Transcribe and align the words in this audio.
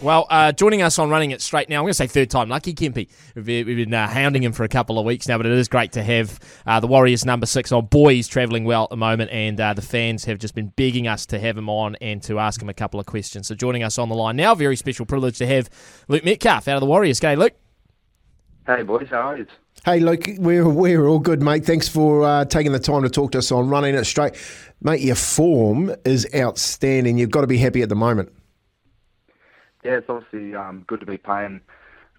Well, 0.00 0.28
uh, 0.30 0.52
joining 0.52 0.80
us 0.82 0.96
on 1.00 1.10
Running 1.10 1.32
It 1.32 1.42
Straight 1.42 1.68
now, 1.68 1.78
I'm 1.78 1.82
going 1.82 1.90
to 1.90 1.94
say 1.94 2.06
third 2.06 2.30
time 2.30 2.48
lucky, 2.48 2.72
Kempy. 2.72 3.08
We've 3.34 3.44
been, 3.44 3.92
uh, 3.92 4.06
hounding 4.06 4.44
him 4.44 4.52
for 4.52 4.62
a 4.62 4.68
couple 4.68 4.96
of 4.96 5.04
weeks 5.04 5.26
now, 5.26 5.38
but 5.38 5.46
it 5.46 5.50
is 5.50 5.66
great 5.66 5.90
to 5.92 6.04
have 6.04 6.38
uh, 6.66 6.78
the 6.78 6.86
Warriors 6.86 7.24
number 7.24 7.46
six 7.46 7.72
on. 7.72 7.86
Boys 7.86 8.28
travelling 8.28 8.64
well 8.64 8.84
at 8.84 8.90
the 8.90 8.96
moment, 8.96 9.32
and 9.32 9.60
uh, 9.60 9.74
the 9.74 9.82
fans 9.82 10.24
have 10.26 10.38
just 10.38 10.54
been 10.54 10.68
begging 10.76 11.08
us 11.08 11.26
to 11.26 11.40
have 11.40 11.58
him 11.58 11.68
on 11.68 11.96
and 11.96 12.22
to 12.22 12.38
ask 12.38 12.62
him 12.62 12.68
a 12.68 12.74
couple 12.74 13.00
of 13.00 13.06
questions. 13.06 13.48
So 13.48 13.56
joining 13.56 13.82
us 13.82 13.98
on 13.98 14.08
the 14.08 14.14
line 14.14 14.36
now, 14.36 14.54
very 14.54 14.76
special 14.76 15.04
privilege 15.04 15.36
to 15.38 15.48
have 15.48 15.68
Luke 16.06 16.24
Metcalf 16.24 16.68
out 16.68 16.76
of 16.76 16.80
the 16.80 16.86
Warriors. 16.86 17.18
G'day, 17.18 17.36
Luke. 17.36 17.54
Hey, 18.68 18.82
boys, 18.82 19.08
how 19.10 19.30
are 19.30 19.38
you? 19.38 19.46
Hey, 19.84 19.98
Luke, 19.98 20.28
we're, 20.38 20.68
we're 20.68 21.08
all 21.08 21.18
good, 21.18 21.42
mate. 21.42 21.64
Thanks 21.64 21.88
for 21.88 22.22
uh, 22.22 22.44
taking 22.44 22.70
the 22.70 22.78
time 22.78 23.02
to 23.02 23.10
talk 23.10 23.32
to 23.32 23.38
us 23.38 23.50
on 23.50 23.68
running 23.68 23.96
it 23.96 24.04
straight. 24.04 24.34
Mate, 24.80 25.00
your 25.00 25.16
form 25.16 25.92
is 26.04 26.24
outstanding. 26.36 27.18
You've 27.18 27.30
got 27.30 27.40
to 27.40 27.48
be 27.48 27.58
happy 27.58 27.82
at 27.82 27.88
the 27.88 27.96
moment 27.96 28.30
yeah, 29.88 29.96
it's 29.96 30.10
obviously 30.10 30.54
um, 30.54 30.84
good 30.86 31.00
to 31.00 31.06
be 31.06 31.16
playing 31.16 31.60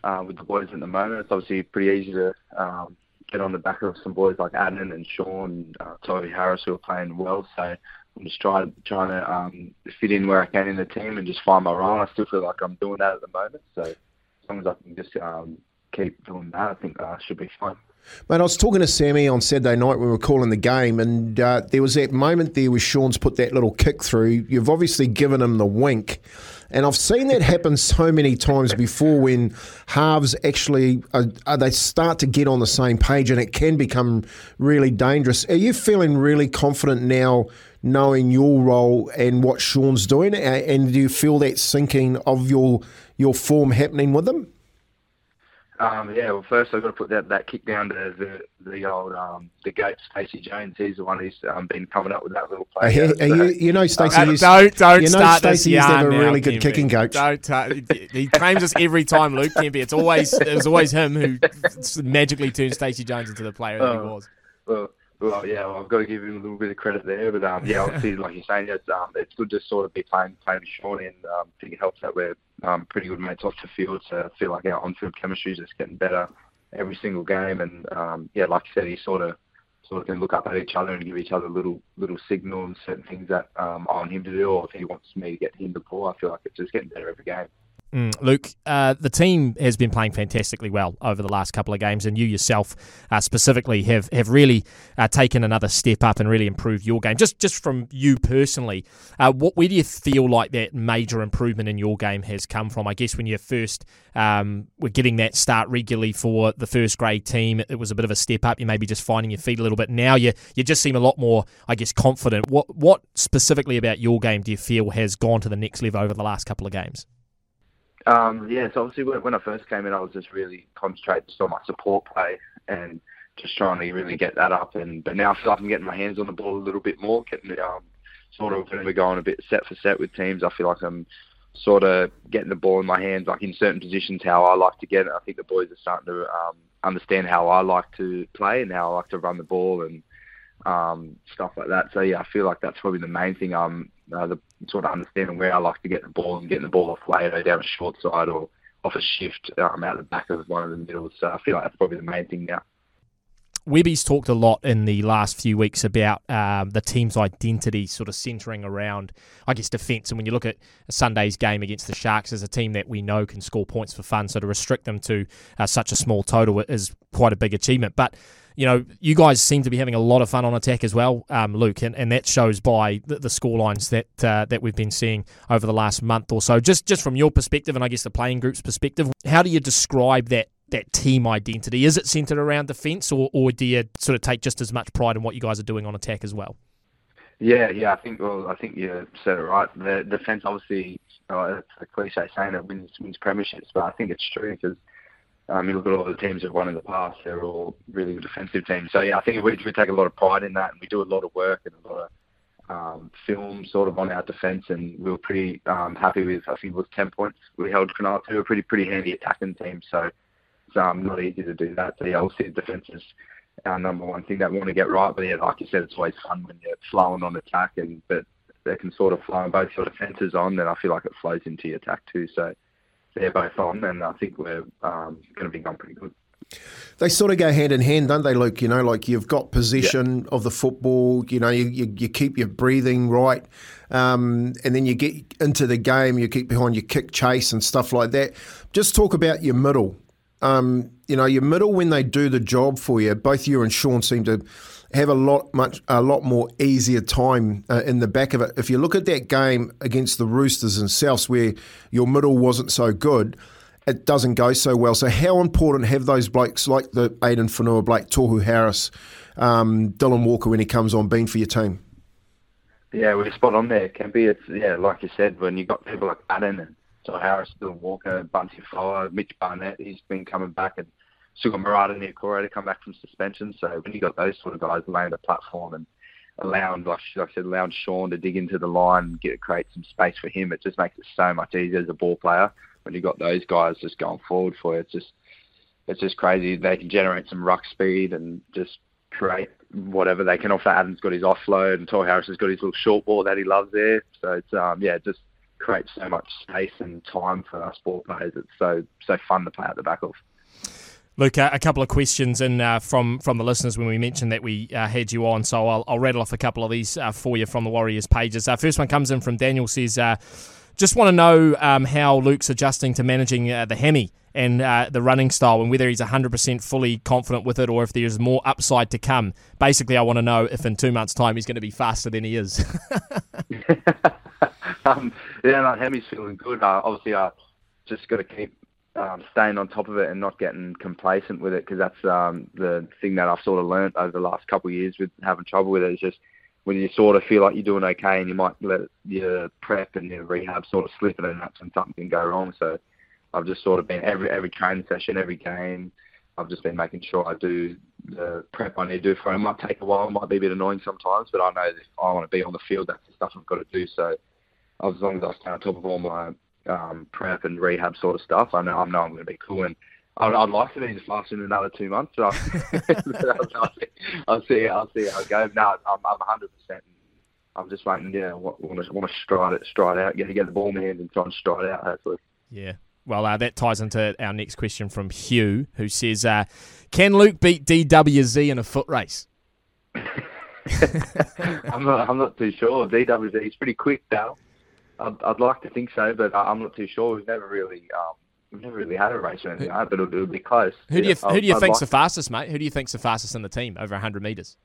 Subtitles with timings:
[0.03, 1.21] uh, with the boys at the moment.
[1.21, 2.97] It's obviously pretty easy to um,
[3.31, 6.73] get on the back of some boys like Addin and Shaun, uh, Tohu Harris who
[6.73, 7.47] are playing well.
[7.55, 11.19] So I'm just trying trying to um, fit in where I can in the team
[11.19, 11.99] and just find my role.
[11.99, 13.63] I still feel like I'm doing that at the moment.
[13.75, 13.95] So as
[14.49, 15.59] long as I can just um,
[15.91, 17.75] keep doing that, I think I uh, should be fine.
[18.29, 20.99] Mate, I was talking to Sammy on Saturday night when we were calling the game,
[20.99, 24.45] and uh, there was that moment there where Shaun's put that little kick through.
[24.49, 26.21] You've obviously given him the wink.
[26.71, 29.55] And I've seen that happen so many times before when
[29.87, 33.77] halves actually uh, uh, they start to get on the same page and it can
[33.77, 34.23] become
[34.57, 35.45] really dangerous.
[35.45, 37.47] Are you feeling really confident now
[37.81, 40.35] knowing your role and what Shaun's doing?
[40.35, 42.81] And do you feel that syncing of your
[43.17, 44.47] your form happening with them?
[45.79, 48.83] Um, yeah, well, first I've got to put that, that kick down to the the
[48.85, 50.75] old um, the goat Stacey Jones.
[50.77, 53.01] He's the one who's um, been coming up with that little play.
[53.01, 54.17] Uh, so, you, you, know, Stacey.
[54.17, 56.61] Uh, don't don't you know, start Stacey used to have a really good Kempy.
[56.61, 57.13] kicking coach.
[57.13, 57.69] Don't uh,
[58.11, 59.77] he claims us every time, Luke Kempy.
[59.77, 61.39] It's always it was always him who
[62.03, 64.13] magically turned Stacey Jones into the player that he Oh.
[64.15, 64.29] was.
[64.65, 64.89] Well,
[65.19, 67.43] well, yeah, well, I've got to give him a little bit of credit there, but
[67.43, 70.37] um, yeah, obviously, like you're saying, it's um, it's good to sort of be playing
[70.43, 73.43] playing with Shaun, and um, I think it helps that we're um, pretty good mates
[73.43, 74.01] off the field.
[74.09, 76.29] So I feel like our on-field chemistry is just getting better
[76.73, 79.35] every single game, and um, yeah, like you said, he sort of
[79.87, 82.77] sort of can look up at each other and give each other little little signals,
[82.85, 85.37] certain things that um, I want him to do, or if he wants me to
[85.37, 86.07] get him the ball.
[86.07, 87.47] I feel like it's just getting better every game.
[87.91, 91.79] Mm, Luke, uh, the team has been playing fantastically well over the last couple of
[91.79, 92.75] games, and you yourself
[93.09, 94.63] uh, specifically have have really
[94.97, 97.17] uh, taken another step up and really improved your game.
[97.17, 98.85] Just just from you personally,
[99.17, 102.69] uh, what where do you feel like that major improvement in your game has come
[102.69, 102.87] from?
[102.87, 107.25] I guess when you first um, were getting that start regularly for the first grade
[107.25, 108.59] team, it was a bit of a step up.
[108.59, 109.89] You maybe just finding your feet a little bit.
[109.89, 112.51] Now you you just seem a lot more, I guess, confident.
[112.51, 116.01] What what specifically about your game do you feel has gone to the next level
[116.01, 117.07] over the last couple of games?
[118.05, 121.27] Um, yeah, so obviously when, when I first came in, I was just really concentrating
[121.27, 122.37] just on my support play
[122.67, 122.99] and
[123.37, 124.75] just trying to really get that up.
[124.75, 126.81] And but now I feel like I'm getting my hands on the ball a little
[126.81, 127.83] bit more, getting um,
[128.37, 130.43] sort of when we're going a bit set for set with teams.
[130.43, 131.05] I feel like I'm
[131.53, 134.77] sort of getting the ball in my hands, like in certain positions, how I like
[134.79, 135.11] to get it.
[135.15, 138.71] I think the boys are starting to um, understand how I like to play and
[138.71, 140.03] how I like to run the ball and
[140.65, 141.87] um, stuff like that.
[141.93, 143.53] So yeah, I feel like that's probably the main thing.
[143.53, 146.63] Um, uh, the sort of understanding where I like to get the ball and getting
[146.63, 148.49] the ball off later down a short side or
[148.83, 151.13] off a shift um, out the back of one of the middles.
[151.19, 152.61] So I feel like that's probably the main thing now.
[153.69, 158.09] Webby's talked a lot in the last few weeks about um, the team's identity sort
[158.09, 159.13] of centering around,
[159.47, 160.09] I guess, defence.
[160.09, 160.57] And when you look at
[160.89, 164.01] Sunday's game against the Sharks as a team that we know can score points for
[164.01, 165.27] fun, so to restrict them to
[165.59, 167.95] uh, such a small total is quite a big achievement.
[167.95, 168.15] But
[168.55, 170.93] you know, you guys seem to be having a lot of fun on attack as
[170.93, 174.91] well, um, Luke, and, and that shows by the, the that uh, that we've been
[174.91, 176.59] seeing over the last month or so.
[176.59, 179.59] Just just from your perspective, and I guess the playing group's perspective, how do you
[179.59, 181.85] describe that that team identity?
[181.85, 184.91] Is it centered around defence, or, or do you sort of take just as much
[184.93, 186.55] pride in what you guys are doing on attack as well?
[187.39, 189.69] Yeah, yeah, I think well, I think you said it right.
[189.77, 190.99] The defence, obviously,
[191.29, 194.77] oh, it's a cliche saying it wins wins premierships, but I think it's true because
[195.47, 198.17] um, you look at all the teams that won in the past; they're all really
[198.19, 198.91] defensive teams.
[198.91, 200.87] So yeah, I think we, we take a lot of pride in that, and we
[200.87, 202.09] do a lot of work and a lot of
[202.69, 206.43] um, film sort of on our defence, and we were pretty um, happy with.
[206.47, 209.55] I think it was ten points we held Cronulla to a pretty pretty handy attacking
[209.55, 209.81] team.
[209.89, 210.09] So
[210.69, 211.95] it's um, not easy to do that.
[211.99, 213.03] So yeah, obviously the defence is
[213.65, 215.15] our number one thing that we want to get right.
[215.15, 218.25] But yeah, like you said, it's always fun when you're flowing on attack, and but
[218.63, 221.13] they can sort of flow on both your defences on, then I feel like it
[221.21, 222.27] flows into your attack too.
[222.33, 222.53] So
[223.15, 226.13] they're both on, and I think we're um, going to be going pretty good.
[226.97, 228.61] They sort of go hand in hand, don't they, Luke?
[228.61, 231.23] You know, like you've got possession of the football.
[231.29, 233.45] You know, you, you, you keep your breathing right,
[233.91, 236.17] um, and then you get into the game.
[236.17, 238.33] You keep behind your kick chase and stuff like that.
[238.73, 239.95] Just talk about your middle.
[240.41, 243.13] Um, you know, your middle when they do the job for you.
[243.15, 244.41] Both you and Sean seem to
[244.93, 248.51] have a lot much a lot more easier time uh, in the back of it.
[248.57, 251.53] If you look at that game against the Roosters and Souths, where
[251.91, 253.37] your middle wasn't so good,
[253.85, 254.95] it doesn't go so well.
[254.95, 258.91] So how important have those blokes like the Addin Fonua, Blake Tohu Harris,
[259.37, 261.83] um, Dylan Walker when he comes on been for your team?
[262.91, 264.29] Yeah, we're spot on there, Kempy.
[264.29, 266.75] It's yeah, like you said, when you got people like Addin and
[267.09, 270.85] So Harris, Dylan Walker, Bunty Foa, Mitch Barnett, he's been coming back, and
[271.35, 273.53] still got Marata Niukore to come back from suspension.
[273.59, 275.87] So when you got those sort of guys laying the platform and
[276.37, 279.83] allowing, like, I said, allowing Shaun to dig into the line and get create some
[279.83, 282.51] space for him, it just makes it so much easier as a ball player
[282.83, 284.81] when you got those guys just going forward for you.
[284.81, 285.13] It's just
[285.87, 286.57] it's just crazy.
[286.57, 288.77] They can generate some ruck speed and just
[289.09, 290.51] create whatever they can.
[290.51, 293.39] Also, Addin's got his offload, and Tohu Harris has got his little short ball that
[293.39, 294.03] he loves there.
[294.21, 295.19] So it's um yeah, just
[295.59, 298.33] creates so much space and time for us ball players.
[298.35, 300.13] It's so so fun to play at the back of.
[301.19, 304.31] Luke, uh, a couple of questions in uh, from from the listeners when we mentioned
[304.31, 305.43] that we uh, had you on.
[305.43, 308.07] So I'll, I'll, rattle off a couple of these uh, for you from the Warriors
[308.07, 308.47] pages.
[308.47, 310.15] Uh, first one comes in from Daniel says, uh,
[310.77, 314.61] just want to know um, how Luke's adjusting to managing the hammy and
[314.93, 318.41] the running style, and whether he's 100% fully confident with it, or if there's more
[318.45, 319.33] upside to come.
[319.59, 322.09] Basically, I want to know if in two months' time he's going to be faster
[322.09, 322.63] than he is.
[324.85, 325.11] um,
[325.43, 326.61] yeah, no, hammy's feeling good.
[326.63, 327.31] obviously, I
[327.85, 328.53] just got to keep
[328.95, 332.49] um, staying on top of it and not getting complacent with it because that's um,
[332.55, 335.45] the thing that I've sort of learnt over the last couple of years with having
[335.45, 336.17] trouble with it is just
[336.63, 339.95] when you sort of feel like you're doing okay and you might let your prep
[339.95, 342.53] and your rehab sort of slip and that's when something can go wrong.
[342.59, 342.77] So
[343.33, 345.91] I've just sort of been every every training session, every game.
[346.37, 347.75] I've just been making sure I do
[348.05, 349.35] the prep I need to do for it.
[349.35, 351.73] It might take a while, it might be a bit annoying sometimes, but I know
[351.73, 353.65] that if I want to be on the field, that's the stuff I've got to
[353.73, 353.85] do.
[353.87, 354.15] So
[354.83, 356.31] as long as I stay on top of all my
[356.67, 358.53] um, prep and rehab sort of stuff.
[358.53, 359.75] I know I know I'm going to be cool, and
[360.17, 362.13] I'd, I'd like to be just last in another two months.
[362.15, 363.87] So I'll, see,
[364.27, 365.51] I'll see, I'll see how it goes.
[365.55, 366.49] No, I'm, I'm 100.
[366.53, 366.83] percent
[367.55, 368.13] I'm just waiting.
[368.13, 370.81] Yeah, want to want to stride it, stride out, get get the ball in my
[370.81, 371.83] hand and try and stride out.
[371.83, 372.17] Hopefully.
[372.49, 372.73] Yeah.
[373.05, 376.45] Well, uh, that ties into our next question from Hugh, who says, uh,
[376.91, 379.27] "Can Luke beat DWZ in a foot race?"
[379.95, 382.09] I'm not.
[382.09, 382.87] I'm not too sure.
[382.87, 384.37] DWZ is pretty quick, though.
[384.99, 387.15] I'd, I'd like to think so, but I'm not too sure.
[387.15, 388.15] We've never really, um,
[388.51, 390.73] we've never really had a race or anything, like but it'll, it'll, be close.
[390.89, 391.89] Who do you, who do you think's like...
[391.89, 392.49] the fastest, mate?
[392.49, 394.57] Who do you think's the fastest in the team over 100 metres?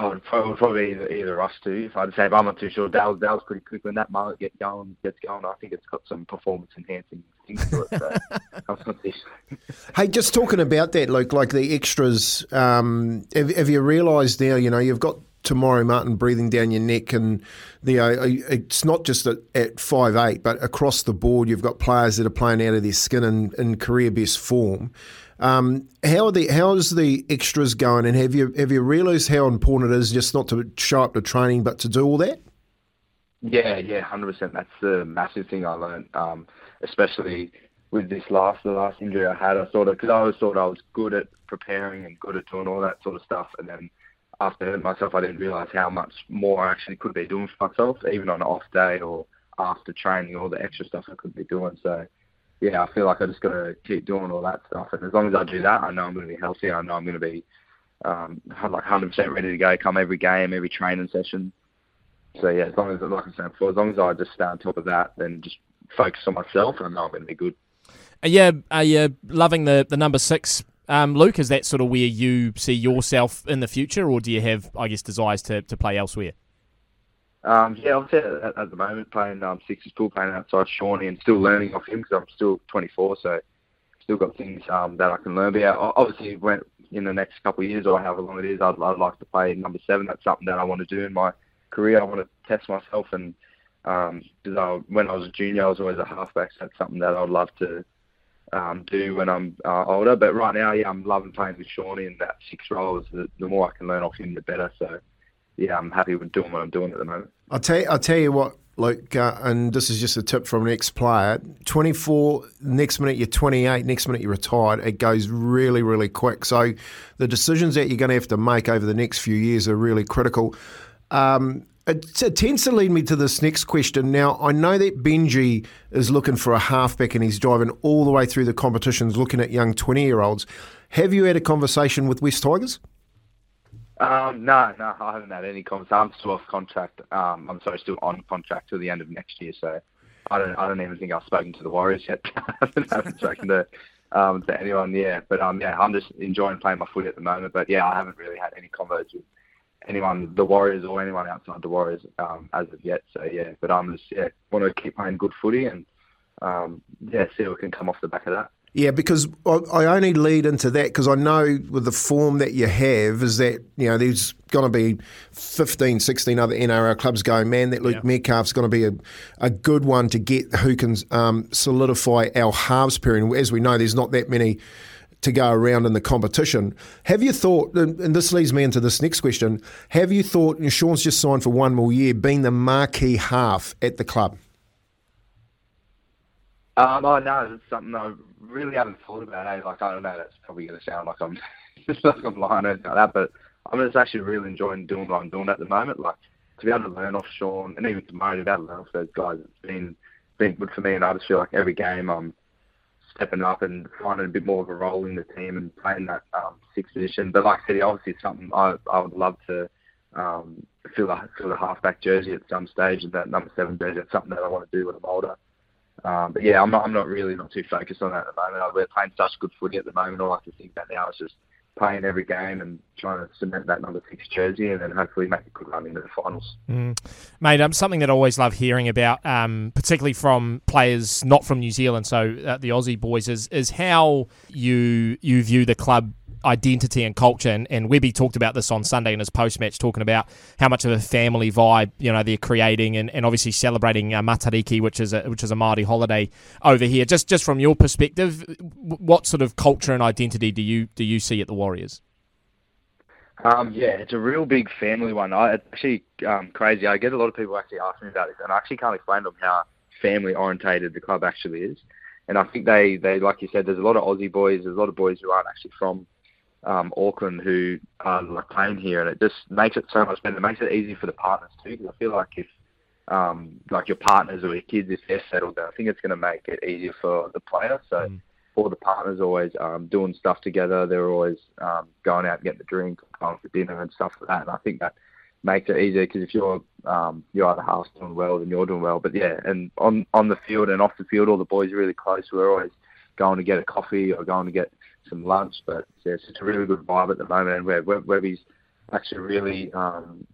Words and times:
Oh, 0.00 0.10
would 0.10 0.22
probably, 0.22 0.54
probably 0.54 0.90
either, 0.92 1.08
either 1.08 1.42
us 1.42 1.52
two. 1.64 1.88
If 1.90 1.96
I'd 1.96 2.14
say, 2.14 2.28
but 2.28 2.36
I'm 2.36 2.44
not 2.44 2.58
too 2.58 2.70
sure. 2.70 2.88
Dale's, 2.88 3.18
Dale's 3.18 3.42
pretty 3.44 3.64
quick 3.64 3.84
when 3.84 3.96
that 3.96 4.10
mullet 4.10 4.38
gets 4.38 4.54
going. 4.56 4.96
Gets 5.02 5.18
going. 5.26 5.44
I 5.44 5.54
think 5.60 5.72
it's 5.72 5.86
got 5.86 6.02
some 6.06 6.24
performance 6.24 6.70
enhancing 6.78 7.24
things 7.48 7.68
to 7.70 7.82
it. 7.82 7.98
So 7.98 9.12
hey, 9.96 10.06
just 10.06 10.34
talking 10.34 10.60
about 10.60 10.92
that, 10.92 11.10
Luke, 11.10 11.32
like 11.32 11.50
the 11.50 11.74
extras. 11.74 12.46
Um, 12.52 13.26
have, 13.34 13.50
have 13.56 13.68
you 13.68 13.80
realised 13.80 14.40
now? 14.40 14.54
You 14.54 14.70
know, 14.70 14.78
you've 14.78 15.00
got 15.00 15.18
Maire 15.54 15.84
Martin 15.84 16.16
breathing 16.16 16.50
down 16.50 16.70
your 16.70 16.80
neck, 16.80 17.12
and 17.12 17.42
the 17.82 18.00
uh, 18.00 18.16
it's 18.20 18.84
not 18.84 19.04
just 19.04 19.26
at, 19.26 19.38
at 19.54 19.80
five 19.80 20.16
eight, 20.16 20.42
but 20.42 20.62
across 20.62 21.02
the 21.02 21.14
board, 21.14 21.48
you've 21.48 21.62
got 21.62 21.78
players 21.78 22.16
that 22.16 22.26
are 22.26 22.30
playing 22.30 22.66
out 22.66 22.74
of 22.74 22.82
their 22.82 22.92
skin 22.92 23.24
and 23.24 23.54
in 23.54 23.76
career 23.76 24.10
best 24.10 24.38
form. 24.38 24.92
Um, 25.40 25.88
how 26.04 26.26
are 26.26 26.32
the 26.32 26.48
how's 26.48 26.90
the 26.90 27.24
extras 27.30 27.74
going, 27.74 28.06
and 28.06 28.16
have 28.16 28.34
you 28.34 28.52
have 28.56 28.72
you 28.72 28.82
realised 28.82 29.28
how 29.28 29.46
important 29.46 29.92
it 29.92 29.96
is 29.96 30.10
just 30.10 30.34
not 30.34 30.48
to 30.48 30.70
show 30.76 31.02
up 31.02 31.14
to 31.14 31.20
training, 31.20 31.62
but 31.62 31.78
to 31.80 31.88
do 31.88 32.04
all 32.04 32.18
that? 32.18 32.40
Yeah, 33.42 33.78
yeah, 33.78 34.00
hundred 34.00 34.32
percent. 34.32 34.52
That's 34.52 34.68
the 34.80 35.04
massive 35.04 35.48
thing 35.48 35.64
I 35.64 35.72
learned, 35.72 36.08
um, 36.14 36.48
especially 36.82 37.52
with 37.92 38.10
this 38.10 38.24
last 38.30 38.64
the 38.64 38.72
last 38.72 39.00
injury 39.00 39.26
I 39.26 39.34
had. 39.34 39.56
I 39.56 39.70
sort 39.70 39.88
of 39.88 39.94
because 39.94 40.10
I 40.10 40.18
always 40.18 40.36
thought 40.36 40.56
I 40.56 40.66
was 40.66 40.80
good 40.92 41.14
at 41.14 41.28
preparing 41.46 42.04
and 42.04 42.18
good 42.18 42.36
at 42.36 42.50
doing 42.50 42.66
all 42.66 42.80
that 42.80 43.00
sort 43.04 43.14
of 43.14 43.22
stuff, 43.22 43.48
and 43.58 43.68
then 43.68 43.90
after 44.40 44.66
hurting 44.66 44.82
myself, 44.82 45.14
I 45.14 45.20
didn't 45.20 45.38
realise 45.38 45.68
how 45.72 45.90
much 45.90 46.12
more 46.28 46.66
I 46.66 46.70
actually 46.70 46.96
could 46.96 47.14
be 47.14 47.26
doing 47.26 47.48
for 47.58 47.68
myself, 47.68 47.98
even 48.12 48.28
on 48.28 48.36
an 48.40 48.46
off 48.46 48.62
day 48.72 49.00
or 49.00 49.26
after 49.58 49.92
training, 49.92 50.36
all 50.36 50.48
the 50.48 50.62
extra 50.62 50.86
stuff 50.86 51.06
I 51.10 51.14
could 51.16 51.34
be 51.34 51.44
doing. 51.44 51.76
So, 51.82 52.06
yeah, 52.60 52.82
I 52.82 52.92
feel 52.92 53.06
like 53.06 53.20
I 53.20 53.26
just 53.26 53.40
got 53.40 53.50
to 53.50 53.76
keep 53.84 54.04
doing 54.04 54.30
all 54.30 54.42
that 54.42 54.60
stuff. 54.68 54.88
And 54.92 55.02
as 55.02 55.12
long 55.12 55.28
as 55.28 55.34
I 55.34 55.44
do 55.44 55.60
that, 55.62 55.82
I 55.82 55.90
know 55.90 56.04
I'm 56.04 56.14
going 56.14 56.28
to 56.28 56.34
be 56.34 56.40
healthy. 56.40 56.70
I 56.70 56.80
know 56.82 56.94
I'm 56.94 57.04
going 57.04 57.18
to 57.18 57.20
be 57.20 57.44
um, 58.04 58.40
like 58.48 58.84
100% 58.84 59.34
ready 59.34 59.50
to 59.50 59.58
go, 59.58 59.76
come 59.76 59.96
every 59.96 60.18
game, 60.18 60.52
every 60.52 60.68
training 60.68 61.08
session. 61.12 61.52
So, 62.40 62.48
yeah, 62.50 62.66
as 62.66 62.76
long 62.76 62.94
as, 62.94 63.00
like 63.00 63.24
I 63.26 63.36
said 63.36 63.52
before, 63.52 63.70
as 63.70 63.76
long 63.76 63.90
as 63.90 63.98
I 63.98 64.12
just 64.12 64.32
stay 64.32 64.44
on 64.44 64.58
top 64.58 64.76
of 64.76 64.84
that, 64.84 65.14
then 65.16 65.40
just 65.42 65.56
focus 65.96 66.20
on 66.26 66.34
myself, 66.34 66.76
and 66.78 66.86
I 66.86 66.90
know 66.90 67.06
I'm 67.06 67.10
going 67.10 67.22
to 67.22 67.26
be 67.26 67.34
good. 67.34 67.54
Are 68.22 68.28
you, 68.28 68.62
are 68.70 68.84
you 68.84 69.16
loving 69.26 69.64
the, 69.64 69.86
the 69.88 69.96
number 69.96 70.18
six 70.18 70.62
um, 70.88 71.14
Luke, 71.14 71.38
is 71.38 71.48
that 71.48 71.64
sort 71.64 71.80
of 71.80 71.88
where 71.88 71.98
you 71.98 72.52
see 72.56 72.72
yourself 72.72 73.46
in 73.46 73.60
the 73.60 73.68
future, 73.68 74.10
or 74.10 74.20
do 74.20 74.32
you 74.32 74.40
have, 74.40 74.70
I 74.76 74.88
guess, 74.88 75.02
desires 75.02 75.42
to, 75.42 75.62
to 75.62 75.76
play 75.76 75.98
elsewhere? 75.98 76.32
Um, 77.44 77.76
yeah, 77.76 77.92
obviously 77.92 78.28
at, 78.42 78.58
at 78.58 78.70
the 78.70 78.76
moment 78.76 79.10
playing 79.10 79.42
um, 79.42 79.60
six 79.66 79.86
is 79.86 79.92
still 79.92 80.10
playing 80.10 80.32
outside 80.32 80.68
Shawnee 80.68 81.06
and 81.06 81.18
still 81.20 81.38
learning 81.38 81.74
off 81.74 81.86
him 81.88 82.02
because 82.02 82.22
I'm 82.22 82.26
still 82.34 82.60
24, 82.68 83.16
so 83.22 83.40
still 84.02 84.16
got 84.16 84.36
things 84.36 84.62
um, 84.68 84.96
that 84.96 85.12
I 85.12 85.18
can 85.18 85.34
learn. 85.34 85.52
But 85.52 85.60
yeah, 85.60 85.76
obviously 85.76 86.36
when 86.36 86.60
in 86.90 87.04
the 87.04 87.12
next 87.12 87.42
couple 87.42 87.64
of 87.64 87.70
years 87.70 87.86
or 87.86 88.00
however 88.00 88.22
long 88.22 88.38
it 88.38 88.44
is, 88.44 88.60
I'd, 88.60 88.82
I'd 88.82 88.98
like 88.98 89.18
to 89.18 89.24
play 89.26 89.54
number 89.54 89.78
seven. 89.86 90.06
That's 90.06 90.24
something 90.24 90.46
that 90.46 90.58
I 90.58 90.64
want 90.64 90.80
to 90.80 90.94
do 90.94 91.04
in 91.04 91.12
my 91.12 91.32
career. 91.70 92.00
I 92.00 92.04
want 92.04 92.20
to 92.20 92.28
test 92.48 92.68
myself 92.68 93.06
and 93.12 93.34
because 93.82 94.22
um, 94.44 94.84
when 94.88 95.08
I 95.08 95.14
was 95.14 95.28
a 95.28 95.32
junior, 95.32 95.64
I 95.64 95.68
was 95.68 95.80
always 95.80 95.98
a 95.98 96.04
halfback. 96.04 96.50
So 96.52 96.58
that's 96.60 96.76
something 96.76 96.98
that 96.98 97.14
I'd 97.14 97.30
love 97.30 97.50
to 97.60 97.84
um, 98.52 98.84
do 98.86 99.14
when 99.14 99.28
I'm 99.28 99.56
uh, 99.64 99.84
older. 99.84 100.16
But 100.16 100.34
right 100.34 100.54
now, 100.54 100.72
yeah, 100.72 100.88
I'm 100.88 101.04
loving 101.04 101.32
playing 101.32 101.58
with 101.58 101.66
Shawnee 101.66 102.06
in 102.06 102.16
that 102.20 102.36
six 102.50 102.70
roles. 102.70 103.06
The, 103.12 103.28
the 103.38 103.48
more 103.48 103.68
I 103.68 103.76
can 103.76 103.86
learn 103.86 104.02
off 104.02 104.16
him, 104.16 104.34
the 104.34 104.42
better. 104.42 104.72
So, 104.78 105.00
yeah, 105.56 105.76
I'm 105.76 105.90
happy 105.90 106.14
with 106.14 106.32
doing 106.32 106.52
what 106.52 106.62
I'm 106.62 106.70
doing 106.70 106.92
at 106.92 106.98
the 106.98 107.04
moment. 107.04 107.30
I'll 107.50 107.60
tell 107.60 107.78
you, 107.78 107.86
I'll 107.88 107.98
tell 107.98 108.16
you 108.16 108.32
what, 108.32 108.56
Luke, 108.76 109.16
uh, 109.16 109.36
and 109.42 109.72
this 109.72 109.90
is 109.90 110.00
just 110.00 110.16
a 110.16 110.22
tip 110.22 110.46
from 110.46 110.66
an 110.66 110.72
ex-player. 110.72 111.40
24, 111.64 112.44
next 112.60 113.00
minute 113.00 113.16
you're 113.16 113.26
28, 113.26 113.84
next 113.84 114.06
minute 114.06 114.20
you're 114.22 114.30
retired. 114.30 114.80
It 114.86 114.98
goes 114.98 115.28
really, 115.28 115.82
really 115.82 116.08
quick. 116.08 116.44
So 116.44 116.72
the 117.16 117.26
decisions 117.26 117.74
that 117.74 117.88
you're 117.88 117.96
going 117.96 118.10
to 118.10 118.14
have 118.14 118.28
to 118.28 118.36
make 118.36 118.68
over 118.68 118.86
the 118.86 118.94
next 118.94 119.18
few 119.18 119.34
years 119.34 119.66
are 119.66 119.76
really 119.76 120.04
critical. 120.04 120.54
Um, 121.10 121.66
it, 121.88 122.22
it, 122.22 122.36
tends 122.36 122.64
to 122.64 122.72
lead 122.72 122.90
me 122.90 123.02
to 123.02 123.16
this 123.16 123.40
next 123.40 123.64
question. 123.64 124.12
Now, 124.12 124.38
I 124.40 124.52
know 124.52 124.76
that 124.76 125.02
Benji 125.02 125.66
is 125.90 126.10
looking 126.10 126.36
for 126.36 126.52
a 126.52 126.58
halfback 126.58 127.14
and 127.14 127.24
he's 127.24 127.38
driving 127.38 127.70
all 127.82 128.04
the 128.04 128.10
way 128.10 128.26
through 128.26 128.44
the 128.44 128.52
competitions 128.52 129.16
looking 129.16 129.40
at 129.40 129.50
young 129.50 129.72
20 129.72 130.02
year 130.02 130.20
olds. 130.20 130.46
Have 130.90 131.14
you 131.14 131.24
had 131.24 131.36
a 131.36 131.40
conversation 131.40 132.06
with 132.06 132.20
West 132.20 132.42
Tigers? 132.42 132.78
Um, 134.00 134.44
no, 134.44 134.74
no, 134.78 134.94
I 135.00 135.12
haven't 135.12 135.30
had 135.30 135.44
any 135.44 135.62
conversation. 135.62 135.96
I'm 135.96 136.12
still 136.18 136.32
off 136.32 136.46
contract. 136.46 137.00
Um, 137.10 137.48
I'm 137.50 137.60
sorry, 137.62 137.78
still 137.78 137.98
on 138.02 138.22
contract 138.28 138.68
till 138.68 138.78
the 138.78 138.90
end 138.90 139.00
of 139.00 139.08
next 139.08 139.40
year. 139.40 139.52
So 139.58 139.80
I 140.30 140.38
don't, 140.38 140.56
I 140.56 140.68
don't 140.68 140.80
even 140.80 140.98
think 140.98 141.12
I've 141.12 141.24
spoken 141.24 141.54
to 141.54 141.62
the 141.62 141.70
Warriors 141.70 142.04
yet. 142.06 142.20
I 142.36 142.66
haven't 142.92 143.18
spoken 143.18 143.48
to, 143.48 143.66
um, 144.12 144.42
to 144.42 144.60
anyone. 144.60 144.94
Yeah, 144.94 145.20
but 145.28 145.40
um, 145.40 145.60
yeah, 145.60 145.76
I'm 145.78 145.94
just 145.94 146.10
enjoying 146.12 146.58
playing 146.58 146.78
my 146.78 146.86
foot 146.92 147.06
at 147.06 147.14
the 147.14 147.22
moment. 147.22 147.54
But 147.54 147.68
yeah, 147.70 147.86
I 147.86 147.94
haven't 147.94 148.18
really 148.18 148.38
had 148.38 148.52
any 148.56 148.68
conversations 148.68 149.24
anyone, 149.86 150.34
the 150.34 150.44
Warriors 150.44 150.84
or 150.84 151.00
anyone 151.02 151.28
outside 151.28 151.62
the 151.62 151.68
Warriors 151.68 152.02
um, 152.18 152.48
as 152.52 152.66
of 152.72 152.84
yet. 152.84 153.02
So 153.12 153.24
yeah, 153.24 153.52
but 153.60 153.70
I'm 153.70 153.96
just 153.96 154.10
yeah 154.10 154.28
want 154.50 154.64
to 154.64 154.82
keep 154.82 154.96
playing 154.96 155.18
good 155.18 155.32
footy 155.40 155.66
and 155.66 155.86
um, 156.42 156.82
yeah 157.10 157.26
see 157.36 157.46
what 157.46 157.58
can 157.58 157.70
come 157.70 157.88
off 157.88 158.00
the 158.00 158.08
back 158.08 158.26
of 158.26 158.34
that. 158.34 158.50
Yeah, 158.74 158.90
because 158.90 159.26
I 159.46 159.86
only 159.86 160.12
lead 160.12 160.44
into 160.44 160.70
that 160.70 160.84
because 160.84 161.08
I 161.08 161.14
know 161.14 161.58
with 161.70 161.84
the 161.84 161.92
form 161.92 162.38
that 162.38 162.52
you 162.52 162.66
have 162.66 163.22
is 163.22 163.38
that, 163.38 163.64
you 163.76 163.88
know, 163.88 163.96
there's 163.96 164.32
going 164.50 164.70
to 164.70 164.78
be 164.78 165.02
15, 165.32 166.00
16 166.00 166.38
other 166.38 166.54
NRL 166.54 166.98
clubs 166.98 167.22
going, 167.22 167.48
man, 167.48 167.70
that 167.70 167.82
Luke 167.82 167.94
yeah. 167.94 168.00
Metcalf's 168.04 168.52
going 168.52 168.66
to 168.66 168.68
be 168.68 168.84
a, 168.84 168.92
a 169.38 169.48
good 169.48 169.86
one 169.86 170.08
to 170.10 170.18
get 170.18 170.54
who 170.56 170.76
can 170.76 170.96
um, 171.10 171.48
solidify 171.50 172.28
our 172.36 172.52
halves 172.52 172.98
period. 172.98 173.34
As 173.34 173.50
we 173.50 173.58
know, 173.58 173.78
there's 173.78 173.94
not 173.94 174.10
that 174.12 174.28
many 174.28 174.58
to 175.22 175.32
go 175.32 175.50
around 175.50 175.86
in 175.86 175.92
the 175.92 176.00
competition. 176.00 176.74
Have 177.04 177.22
you 177.22 177.32
thought, 177.32 177.74
and 177.74 178.14
this 178.14 178.32
leads 178.32 178.52
me 178.52 178.62
into 178.62 178.80
this 178.80 179.02
next 179.02 179.20
question, 179.20 179.60
have 179.90 180.12
you 180.12 180.22
thought, 180.22 180.58
and 180.58 180.72
Shaun's 180.72 181.02
just 181.02 181.20
signed 181.20 181.42
for 181.42 181.50
one 181.50 181.74
more 181.74 181.92
year, 181.92 182.14
being 182.14 182.42
the 182.42 182.50
marquee 182.50 183.16
half 183.16 183.74
at 183.82 183.96
the 183.96 184.04
club? 184.04 184.36
Um, 186.76 187.04
oh 187.04 187.18
no, 187.18 187.54
it's 187.54 187.62
something 187.68 187.92
I 187.92 188.12
really 188.40 188.76
haven't 188.76 188.98
thought 189.04 189.24
about. 189.24 189.48
Eh? 189.48 189.62
Like 189.64 189.82
I 189.82 189.92
don't 189.92 190.02
know, 190.04 190.16
that's 190.16 190.34
probably 190.44 190.66
going 190.66 190.78
to 190.78 190.84
sound 190.84 191.08
like 191.08 191.20
I'm 191.20 191.36
just 191.88 192.04
like 192.04 192.22
I'm 192.22 192.38
lying 192.38 192.66
or 192.66 192.74
like 192.74 192.82
that, 192.82 193.12
but 193.12 193.32
I'm 193.72 193.80
just 193.84 193.96
actually 193.96 194.20
really 194.20 194.48
enjoying 194.48 194.86
doing 194.86 195.08
what 195.08 195.20
I'm 195.20 195.28
doing 195.28 195.48
at 195.48 195.58
the 195.58 195.64
moment. 195.64 195.98
Like 195.98 196.14
to 196.60 196.66
be 196.66 196.70
able 196.70 196.84
to 196.84 196.90
learn 196.90 197.16
off 197.16 197.26
Shaun 197.36 197.74
and 197.76 197.86
even 197.86 198.04
tomorrow 198.06 198.36
to 198.36 198.44
be 198.44 198.50
able 198.50 198.66
to 198.66 198.72
learn 198.72 198.80
off 198.80 198.92
those 198.92 199.08
guys, 199.12 199.38
it's 199.40 199.58
been 199.62 199.96
been 200.38 200.54
good 200.54 200.70
for 200.70 200.80
me. 200.80 200.94
And 200.94 201.04
I 201.04 201.12
just 201.14 201.26
feel 201.26 201.38
like 201.38 201.52
every 201.52 201.74
game 201.74 202.08
I'm 202.08 202.32
stepping 203.18 203.42
up 203.42 203.62
and 203.62 203.88
finding 204.00 204.26
a 204.26 204.30
bit 204.30 204.46
more 204.46 204.62
of 204.62 204.68
a 204.68 204.74
role 204.74 205.04
in 205.04 205.16
the 205.16 205.24
team 205.24 205.56
and 205.56 205.76
playing 205.76 206.06
that 206.06 206.22
um, 206.32 206.54
sixth 206.74 206.94
position. 206.94 207.32
But 207.32 207.44
like 207.44 207.60
I 207.64 207.66
said, 207.66 207.80
obviously 207.82 208.12
it's 208.12 208.22
something 208.22 208.48
I 208.54 208.76
I 208.90 209.00
would 209.00 209.12
love 209.12 209.36
to 209.48 209.68
um, 210.14 210.64
fill 210.94 211.10
a 211.10 211.28
fill 211.36 211.52
a 211.52 211.56
halfback 211.56 212.00
jersey 212.00 212.32
at 212.32 212.42
some 212.48 212.68
stage 212.68 213.02
and 213.02 213.12
that 213.12 213.28
number 213.28 213.50
seven 213.56 213.76
jersey. 213.76 214.00
It's 214.00 214.12
something 214.12 214.30
that 214.30 214.42
I 214.42 214.48
want 214.48 214.70
to 214.70 214.78
do 214.78 214.86
when 214.86 214.94
I'm 214.94 215.04
older. 215.04 215.36
Um, 216.04 216.32
but 216.32 216.44
yeah, 216.44 216.62
I'm 216.62 216.70
not, 216.70 216.84
I'm 216.84 216.92
not 216.92 217.08
really 217.08 217.34
not 217.34 217.50
too 217.50 217.64
focused 217.68 218.02
on 218.02 218.12
that 218.12 218.26
at 218.28 218.34
the 218.34 218.40
moment. 218.40 218.74
We're 218.74 218.86
playing 218.86 219.10
such 219.16 219.32
good 219.40 219.50
footy 219.58 219.78
at 219.78 219.84
the 219.84 219.92
moment. 219.92 220.20
All 220.20 220.32
I 220.32 220.38
can 220.42 220.52
think 220.52 220.70
about 220.70 220.86
now 220.88 221.08
is 221.08 221.16
just 221.18 221.34
playing 221.78 222.04
every 222.04 222.24
game 222.24 222.60
and 222.60 222.78
trying 222.96 223.26
to 223.26 223.32
cement 223.38 223.66
that 223.66 223.80
number 223.80 224.02
six 224.10 224.26
jersey 224.28 224.72
and 224.72 224.80
then 224.80 224.90
hopefully 224.90 225.26
make 225.26 225.40
a 225.46 225.50
good 225.50 225.68
run 225.68 225.86
into 225.86 226.00
the 226.00 226.08
finals. 226.08 226.56
Mm. 226.68 226.98
Mate, 227.40 227.60
um, 227.60 227.72
something 227.72 228.00
that 228.00 228.10
I 228.10 228.12
always 228.12 228.38
love 228.38 228.54
hearing 228.54 228.88
about, 228.88 229.24
um, 229.24 229.72
particularly 229.74 230.12
from 230.12 230.60
players 230.66 231.24
not 231.24 231.44
from 231.44 231.60
New 231.60 231.70
Zealand, 231.70 232.06
so 232.06 232.36
uh, 232.46 232.58
the 232.58 232.70
Aussie 232.70 232.98
boys, 232.98 233.28
is 233.28 233.46
is 233.48 233.70
how 233.70 234.26
you 234.48 235.16
you 235.20 235.42
view 235.42 235.64
the 235.64 235.74
club 235.74 236.12
identity 236.44 237.04
and 237.04 237.14
culture. 237.14 237.50
And, 237.50 237.66
and 237.70 237.88
Webby 237.88 238.12
talked 238.12 238.36
about 238.36 238.54
this 238.54 238.70
on 238.70 238.84
Sunday 238.84 239.12
in 239.12 239.18
his 239.18 239.30
post 239.30 239.60
match, 239.60 239.78
talking 239.78 240.02
about 240.02 240.28
how 240.58 240.68
much 240.68 240.84
of 240.84 240.92
a 240.92 240.98
family 240.98 241.50
vibe 241.50 241.92
you 241.98 242.12
know 242.12 242.22
they're 242.22 242.36
creating, 242.36 242.96
and, 242.96 243.10
and 243.10 243.24
obviously 243.24 243.52
celebrating 243.52 244.14
uh, 244.14 244.22
Matariki, 244.22 244.80
which 244.80 245.00
is 245.00 245.12
a 245.12 245.22
which 245.22 245.42
is 245.42 245.50
a 245.50 245.54
Māori 245.54 245.84
holiday 245.84 246.30
over 246.62 246.84
here. 246.84 247.04
Just 247.04 247.28
just 247.28 247.44
from 247.44 247.60
your 247.60 247.76
perspective, 247.76 248.44
what 248.58 249.26
sort 249.26 249.42
of 249.42 249.56
culture 249.56 249.92
and 249.92 250.02
identity 250.02 250.52
do 250.52 250.62
you 250.62 250.86
do 250.94 251.04
you 251.04 251.20
see 251.20 251.40
at 251.40 251.46
the 251.46 251.54
Warriors? 251.54 252.02
Um, 253.44 253.72
yeah, 253.72 253.90
it's 253.90 254.12
a 254.12 254.18
real 254.18 254.46
big 254.46 254.68
family 254.80 255.12
one. 255.12 255.32
I 255.32 255.54
it's 255.54 255.66
actually 255.72 256.04
um, 256.26 256.50
crazy. 256.52 256.86
I 256.86 256.96
get 256.98 257.12
a 257.12 257.16
lot 257.16 257.28
of 257.28 257.36
people 257.36 257.56
actually 257.56 257.78
asking 257.80 258.08
me 258.08 258.10
about 258.12 258.28
this, 258.28 258.36
and 258.42 258.52
I 258.52 258.56
actually 258.56 258.78
can't 258.78 258.94
explain 258.94 259.22
to 259.22 259.30
them 259.30 259.36
how 259.40 259.62
family 260.02 260.34
orientated 260.34 260.94
the 260.94 261.00
club 261.00 261.24
actually 261.24 261.60
is. 261.60 261.78
And 262.28 262.36
I 262.36 262.44
think 262.44 262.66
they, 262.66 262.96
they 262.96 263.20
like 263.20 263.40
you 263.40 263.48
said, 263.50 263.64
there's 263.64 263.78
a 263.78 263.82
lot 263.82 263.96
of 263.96 264.04
Aussie 264.04 264.30
boys, 264.30 264.64
there's 264.64 264.76
a 264.76 264.78
lot 264.78 264.88
of 264.88 264.96
boys 264.96 265.18
who 265.20 265.30
aren't 265.30 265.48
actually 265.48 265.72
from 265.78 266.06
um, 266.64 266.92
Auckland 266.96 267.40
who 267.40 267.78
are 268.00 268.22
like 268.22 268.48
playing 268.48 268.78
here, 268.78 269.00
and 269.00 269.10
it 269.10 269.20
just 269.20 269.50
makes 269.50 269.76
it 269.76 269.86
so 269.92 270.04
much 270.04 270.22
better. 270.22 270.36
It 270.36 270.40
makes 270.40 270.60
it 270.60 270.72
easy 270.72 270.94
for 270.94 271.06
the 271.06 271.12
partners 271.12 271.50
too, 271.62 271.70
because 271.70 271.86
I 271.94 271.98
feel 271.98 272.12
like 272.12 272.28
if 272.36 272.46
um, 273.08 273.60
like 273.70 273.88
your 273.88 273.96
partners 273.96 274.44
or 274.44 274.54
your 274.54 274.62
kids, 274.62 274.90
if 274.90 275.00
they're 275.08 275.22
settled 275.30 275.56
down, 275.56 275.68
I 275.68 275.76
think 275.76 275.88
it's 275.88 276.00
going 276.00 276.10
to 276.10 276.16
make 276.16 276.42
it 276.46 276.62
easier 276.62 276.94
for 277.00 277.30
the 277.32 277.40
player. 277.40 277.80
So 277.88 277.96
mm. 277.96 278.20
all 278.54 278.68
the 278.68 278.76
partners 278.76 279.20
always 279.20 279.52
um, 279.60 279.86
doing 279.86 280.14
stuff 280.14 280.40
together. 280.40 280.86
They're 280.86 281.08
always 281.08 281.38
um, 281.60 281.88
going 282.02 282.26
out 282.26 282.34
and 282.34 282.44
getting 282.44 282.58
the 282.58 282.64
drink, 282.64 283.00
going 283.18 283.38
for 283.40 283.48
dinner 283.48 283.80
and 283.80 283.90
stuff 283.92 284.12
like 284.20 284.28
that. 284.28 284.42
And 284.42 284.50
I 284.50 284.58
think 284.58 284.80
that 284.80 284.94
makes 285.42 285.70
it 285.70 285.78
easier 285.78 286.06
because 286.06 286.22
if 286.22 286.34
you're 286.34 286.60
um, 286.84 287.24
your 287.32 287.48
other 287.48 287.62
half's 287.62 287.90
doing 287.98 288.14
well, 288.14 288.38
then 288.38 288.48
you're 288.48 288.66
doing 288.66 288.82
well. 288.82 289.00
But 289.00 289.14
yeah, 289.14 289.40
and 289.44 289.70
on 289.78 290.06
on 290.12 290.28
the 290.28 290.38
field 290.46 290.68
and 290.68 290.82
off 290.82 290.92
the 290.98 291.04
field, 291.04 291.28
all 291.28 291.38
the 291.38 291.44
boys 291.44 291.72
are 291.72 291.76
really 291.76 291.94
close. 291.94 292.24
We're 292.32 292.50
always 292.50 292.72
going 293.16 293.38
to 293.38 293.44
get 293.44 293.58
a 293.58 293.64
coffee 293.64 294.12
or 294.12 294.24
going 294.24 294.46
to 294.46 294.52
get 294.52 294.72
some 295.08 295.24
lunch. 295.24 295.54
But 295.66 295.86
yeah, 296.04 296.14
it's 296.14 296.26
just 296.26 296.40
a 296.40 296.44
really 296.44 296.66
good 296.66 296.86
vibe 296.86 297.10
at 297.10 297.18
the 297.18 297.28
moment, 297.28 297.56
and 297.56 297.66
where 297.66 297.82
Webby's 297.82 298.40
actually 298.92 299.20
really. 299.20 299.72
Um, 299.72 300.26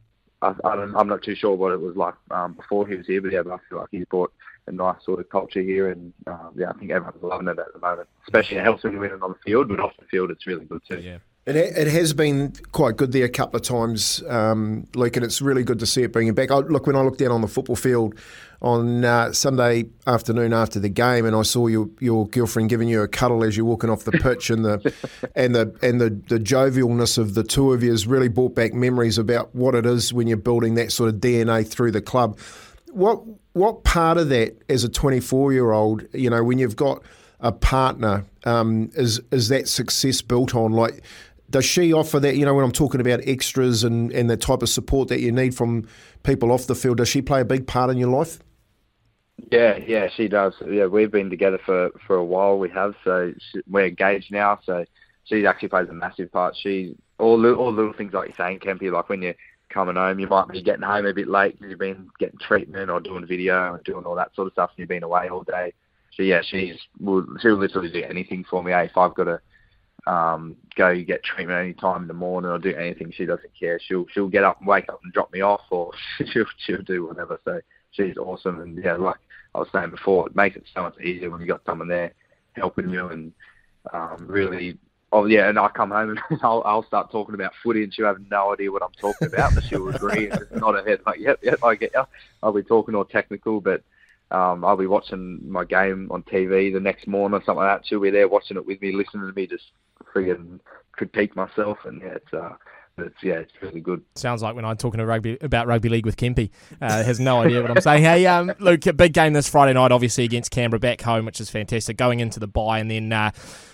I, 0.43 0.53
I'm 0.69 1.09
not 1.09 1.23
too 1.23 1.35
sure 1.35 1.55
what 1.55 1.73
it 1.73 1.81
was 1.81 1.97
like 1.97 2.13
um, 2.31 2.53
before 2.53 2.87
he 2.87 2.97
was 2.97 3.07
here, 3.07 3.23
but 3.23 3.33
yeah, 3.33 3.43
but 3.43 3.55
I 3.55 3.59
feel 3.69 3.79
like 3.79 3.89
he's 3.91 4.05
brought 4.05 4.31
a 4.67 4.73
nice 4.73 4.97
sort 5.05 5.21
of 5.21 5.29
culture 5.31 5.63
here, 5.63 5.91
and 5.91 6.13
um, 6.27 6.53
yeah, 6.55 6.71
I 6.71 6.79
think 6.79 6.91
everyone's 6.91 7.23
loving 7.23 7.49
it 7.49 7.59
at 7.59 7.73
the 7.73 7.79
moment. 7.79 8.09
Especially 8.27 8.59
it 8.59 8.65
helps 8.65 8.85
when 8.85 8.93
you 8.93 8.99
win 8.99 9.13
it 9.13 9.23
on 9.23 9.31
the 9.31 9.39
field, 9.45 9.69
but 9.69 9.81
off 9.81 9.93
the 9.99 10.07
field, 10.07 10.31
it's 10.31 10.47
really 10.47 10.65
good 10.67 10.83
too. 10.89 11.01
Yeah. 11.01 11.19
It, 11.47 11.57
it 11.57 11.89
has 11.89 12.15
been 12.15 12.55
quite 12.73 12.97
good 12.97 13.13
there 13.13 13.27
a 13.27 13.29
couple 13.29 13.59
of 13.59 13.63
times, 13.63 14.23
um, 14.29 14.87
Luke, 14.95 15.17
and 15.17 15.25
it's 15.25 15.43
really 15.43 15.63
good 15.63 15.79
to 15.81 15.87
see 15.87 16.03
it 16.03 16.11
bringing 16.11 16.33
back. 16.33 16.51
I, 16.51 16.57
look, 16.57 16.87
when 16.87 16.97
I 16.97 17.03
looked 17.03 17.19
down 17.19 17.33
on 17.33 17.43
the 17.43 17.49
football 17.49 17.77
field 17.77 18.15
on 18.63 19.05
uh, 19.05 19.31
Sunday 19.33 19.85
afternoon 20.07 20.55
after 20.55 20.81
the 20.81 20.89
game, 20.89 21.27
and 21.27 21.37
I 21.37 21.43
saw 21.43 21.67
your 21.67 21.91
your 22.01 22.27
girlfriend 22.29 22.71
giving 22.71 22.89
you 22.89 23.03
a 23.03 23.09
cuddle 23.09 23.45
as 23.45 23.59
you're 23.59 23.67
walking 23.67 23.91
off 23.91 24.05
the 24.05 24.13
pitch, 24.13 24.49
and 24.49 24.65
the 24.65 24.95
and 25.35 25.55
the 25.55 25.77
and 25.83 26.01
the, 26.01 26.09
the 26.29 26.39
jovialness 26.39 27.19
of 27.19 27.35
the 27.35 27.45
two 27.45 27.75
of 27.75 27.83
you 27.83 27.91
has 27.91 28.07
really 28.07 28.29
brought 28.29 28.55
back 28.55 28.73
memories 28.73 29.19
about 29.19 29.55
what 29.55 29.75
it 29.75 29.85
is 29.85 30.15
when 30.15 30.27
you're 30.27 30.39
building 30.39 30.77
that 30.77 30.93
sort 30.93 31.11
of 31.11 31.17
DNA 31.17 31.67
through 31.67 31.91
the 31.91 32.01
club. 32.01 32.39
What 32.91 33.23
what 33.53 33.85
part 33.85 34.17
of 34.17 34.31
that, 34.31 34.57
as 34.71 34.83
a 34.83 34.89
24 34.89 35.53
year 35.53 35.73
old, 35.73 36.07
you 36.15 36.31
know, 36.31 36.43
when 36.43 36.59
you've 36.59 36.77
got 36.77 37.03
a 37.41 37.53
partner, 37.53 38.25
um, 38.45 38.91
is 38.95 39.21
is 39.31 39.49
that 39.49 39.69
success 39.69 40.23
built 40.23 40.55
on? 40.55 40.73
Like, 40.73 41.03
does 41.55 41.65
she 41.65 41.93
offer 41.93 42.19
that? 42.19 42.37
You 42.37 42.45
know, 42.45 42.53
when 42.53 42.65
I'm 42.65 42.73
talking 42.73 43.01
about 43.01 43.21
extras 43.29 43.85
and, 43.85 44.11
and 44.11 44.29
the 44.29 44.37
type 44.37 44.61
of 44.61 44.69
support 44.69 45.07
that 45.07 45.21
you 45.21 45.31
need 45.31 45.55
from 45.55 45.87
people 46.25 46.51
off 46.51 46.67
the 46.67 46.75
field, 46.75 46.97
does 46.97 47.09
she 47.09 47.23
play 47.23 47.41
a 47.43 47.45
big 47.45 47.69
part 47.69 47.91
in 47.91 47.97
your 47.97 48.09
life? 48.09 48.41
Yeah, 49.53 49.77
yeah, 49.87 50.09
she 50.17 50.27
does. 50.27 50.55
Yeah, 50.69 50.87
we've 50.87 51.13
been 51.13 51.31
together 51.31 51.61
for 51.65 51.91
for 52.09 52.17
a 52.17 52.25
while. 52.25 52.59
We 52.59 52.71
have, 52.71 52.97
so 53.05 53.33
she, 53.53 53.61
we're 53.69 53.87
engaged 53.87 54.33
now. 54.33 54.59
So 54.65 54.85
she 55.23 55.47
actually 55.47 55.69
plays 55.69 55.89
a 55.89 55.93
massive 55.93 56.33
part. 56.33 56.57
She 56.57 56.97
all 57.19 57.47
all 57.55 57.73
little 57.73 57.93
things 57.93 58.13
like 58.13 58.31
you're 58.31 58.37
saying, 58.37 58.59
Kempy, 58.59 58.91
like 58.91 59.09
when 59.09 59.23
you're 59.23 59.37
coming 59.69 59.95
home, 59.95 60.19
you 60.19 60.27
might 60.27 60.49
be 60.49 60.61
getting 60.61 60.83
home 60.83 61.07
a 61.07 61.15
bit 61.15 61.29
late 61.29 61.53
because 61.53 61.71
you've 61.71 61.79
been 61.79 62.09
getting 62.19 62.41
treatment 62.41 62.91
or 62.91 62.99
doing 62.99 63.27
video 63.27 63.75
or 63.75 63.81
doing 63.85 64.07
all 64.07 64.17
that 64.17 64.35
sort 64.35 64.49
of 64.49 64.55
stuff, 64.55 64.71
and 64.71 64.81
you've 64.81 64.89
been 64.89 65.05
away 65.05 65.29
all 65.29 65.45
day. 65.45 65.73
So 66.15 66.25
yeah, 66.25 66.43
she's 66.43 66.81
will 66.99 67.25
she'll 67.41 67.55
literally 67.55 67.93
do 67.93 68.03
anything 68.03 68.43
for 68.43 68.65
me. 68.65 68.73
Eh? 68.73 68.83
If 68.83 68.97
I've 68.97 69.15
got 69.15 69.25
to 69.25 69.41
um, 70.07 70.57
go 70.77 70.95
get 71.03 71.23
treatment 71.23 71.59
any 71.59 71.73
time 71.73 72.03
in 72.03 72.09
the 72.09 72.15
morning 72.15 72.51
or 72.51 72.59
do 72.59 72.75
anything. 72.75 73.13
She 73.13 73.25
doesn't 73.25 73.51
care. 73.59 73.81
She'll 73.81 74.07
she'll 74.13 74.29
get 74.29 74.45
up 74.45 74.59
and 74.59 74.69
wake 74.69 74.89
up 74.89 75.01
and 75.03 75.13
drop 75.13 75.33
me 75.33 75.41
off, 75.41 75.63
or 75.71 75.93
she'll 76.33 76.47
she'll 76.59 76.83
do 76.83 77.07
whatever. 77.07 77.41
So 77.45 77.61
she's 77.93 78.17
awesome, 78.17 78.61
and 78.61 78.83
yeah, 78.83 78.97
like 78.97 79.19
I 79.55 79.59
was 79.59 79.69
saying 79.73 79.91
before, 79.91 80.27
it 80.27 80.37
makes 80.37 80.57
it 80.57 80.65
so 80.75 80.83
much 80.83 81.01
easier 81.01 81.31
when 81.31 81.41
you 81.41 81.47
got 81.47 81.65
someone 81.65 81.89
there 81.89 82.13
helping 82.53 82.91
you 82.91 83.09
and 83.09 83.33
um, 83.93 84.27
really. 84.29 84.79
Oh 85.13 85.27
yeah, 85.27 85.49
and 85.49 85.59
I 85.61 85.69
come 85.69 85.93
home 85.93 86.11
and 86.11 86.41
I'll, 86.43 86.63
I'll 86.67 86.85
start 86.87 87.13
talking 87.13 87.37
about 87.37 87.53
footy, 87.63 87.85
and 87.85 87.95
she'll 87.95 88.07
have 88.07 88.21
no 88.31 88.53
idea 88.53 88.73
what 88.73 88.83
I'm 88.83 88.91
talking 89.01 89.29
about, 89.29 89.55
but 89.55 89.63
she'll 89.65 89.89
agree 89.89 90.29
and 90.29 90.41
just 90.41 90.51
nod 90.53 90.75
her 90.75 90.85
head 90.85 91.01
like, 91.07 91.21
"Yep, 91.21 91.39
yep, 91.43 91.63
I 91.63 91.77
get 91.77 91.93
you." 91.95 92.03
I'll 92.43 92.53
be 92.53 92.65
talking 92.65 92.97
all 92.97 93.05
technical, 93.05 93.61
but 93.61 93.83
um, 94.33 94.65
I'll 94.65 94.77
be 94.77 94.89
watching 94.89 95.39
my 95.49 95.65
game 95.65 96.09
on 96.11 96.25
TV 96.25 96.73
the 96.73 96.81
next 96.81 97.07
morning 97.07 97.37
or 97.41 97.45
something 97.45 97.63
like 97.63 97.81
that. 97.81 97.87
She'll 97.87 98.01
be 98.01 98.11
there 98.11 98.27
watching 98.29 98.57
it 98.57 98.67
with 98.67 98.83
me, 98.83 98.91
listening 98.91 99.29
to 99.29 99.33
me 99.33 99.47
just 99.47 99.71
friggin' 100.13 100.61
critique 100.93 101.35
myself, 101.37 101.79
and 101.85 102.03
yeah, 102.03 102.15
it's 102.15 102.33
uh, 102.33 102.55
it's 102.99 103.23
yeah, 103.23 103.35
it's 103.35 103.53
really 103.61 103.81
good. 103.81 104.03
Sounds 104.15 104.43
like 104.43 104.55
when 104.55 104.65
I'm 104.65 104.77
talking 104.77 104.99
to 104.99 105.07
rugby 105.07 105.37
about 105.41 105.67
rugby 105.67 105.89
league 105.89 106.07
with 106.07 106.17
Kempy, 106.17 106.51
uh, 106.81 107.03
has 107.03 107.19
no 107.19 107.41
idea 107.43 107.61
what 107.61 107.71
I'm 107.71 107.81
saying. 107.81 108.05
Hey, 108.05 108.27
um, 108.27 108.53
Luke, 108.61 108.87
a 108.87 108.93
big 108.93 109.13
game 109.13 109.33
this 109.33 109.49
Friday 109.49 109.73
night, 109.73 109.91
obviously 109.91 110.25
against 110.25 110.51
Canberra 110.51 110.79
back 110.79 111.01
home, 111.01 111.25
which 111.25 111.41
is 111.41 111.51
fantastic. 111.51 111.97
Going 111.97 112.21
into 112.21 112.39
the 112.39 112.47
bye, 112.47 112.79
and 112.79 112.91
then 112.91 113.13
uh, 113.13 113.33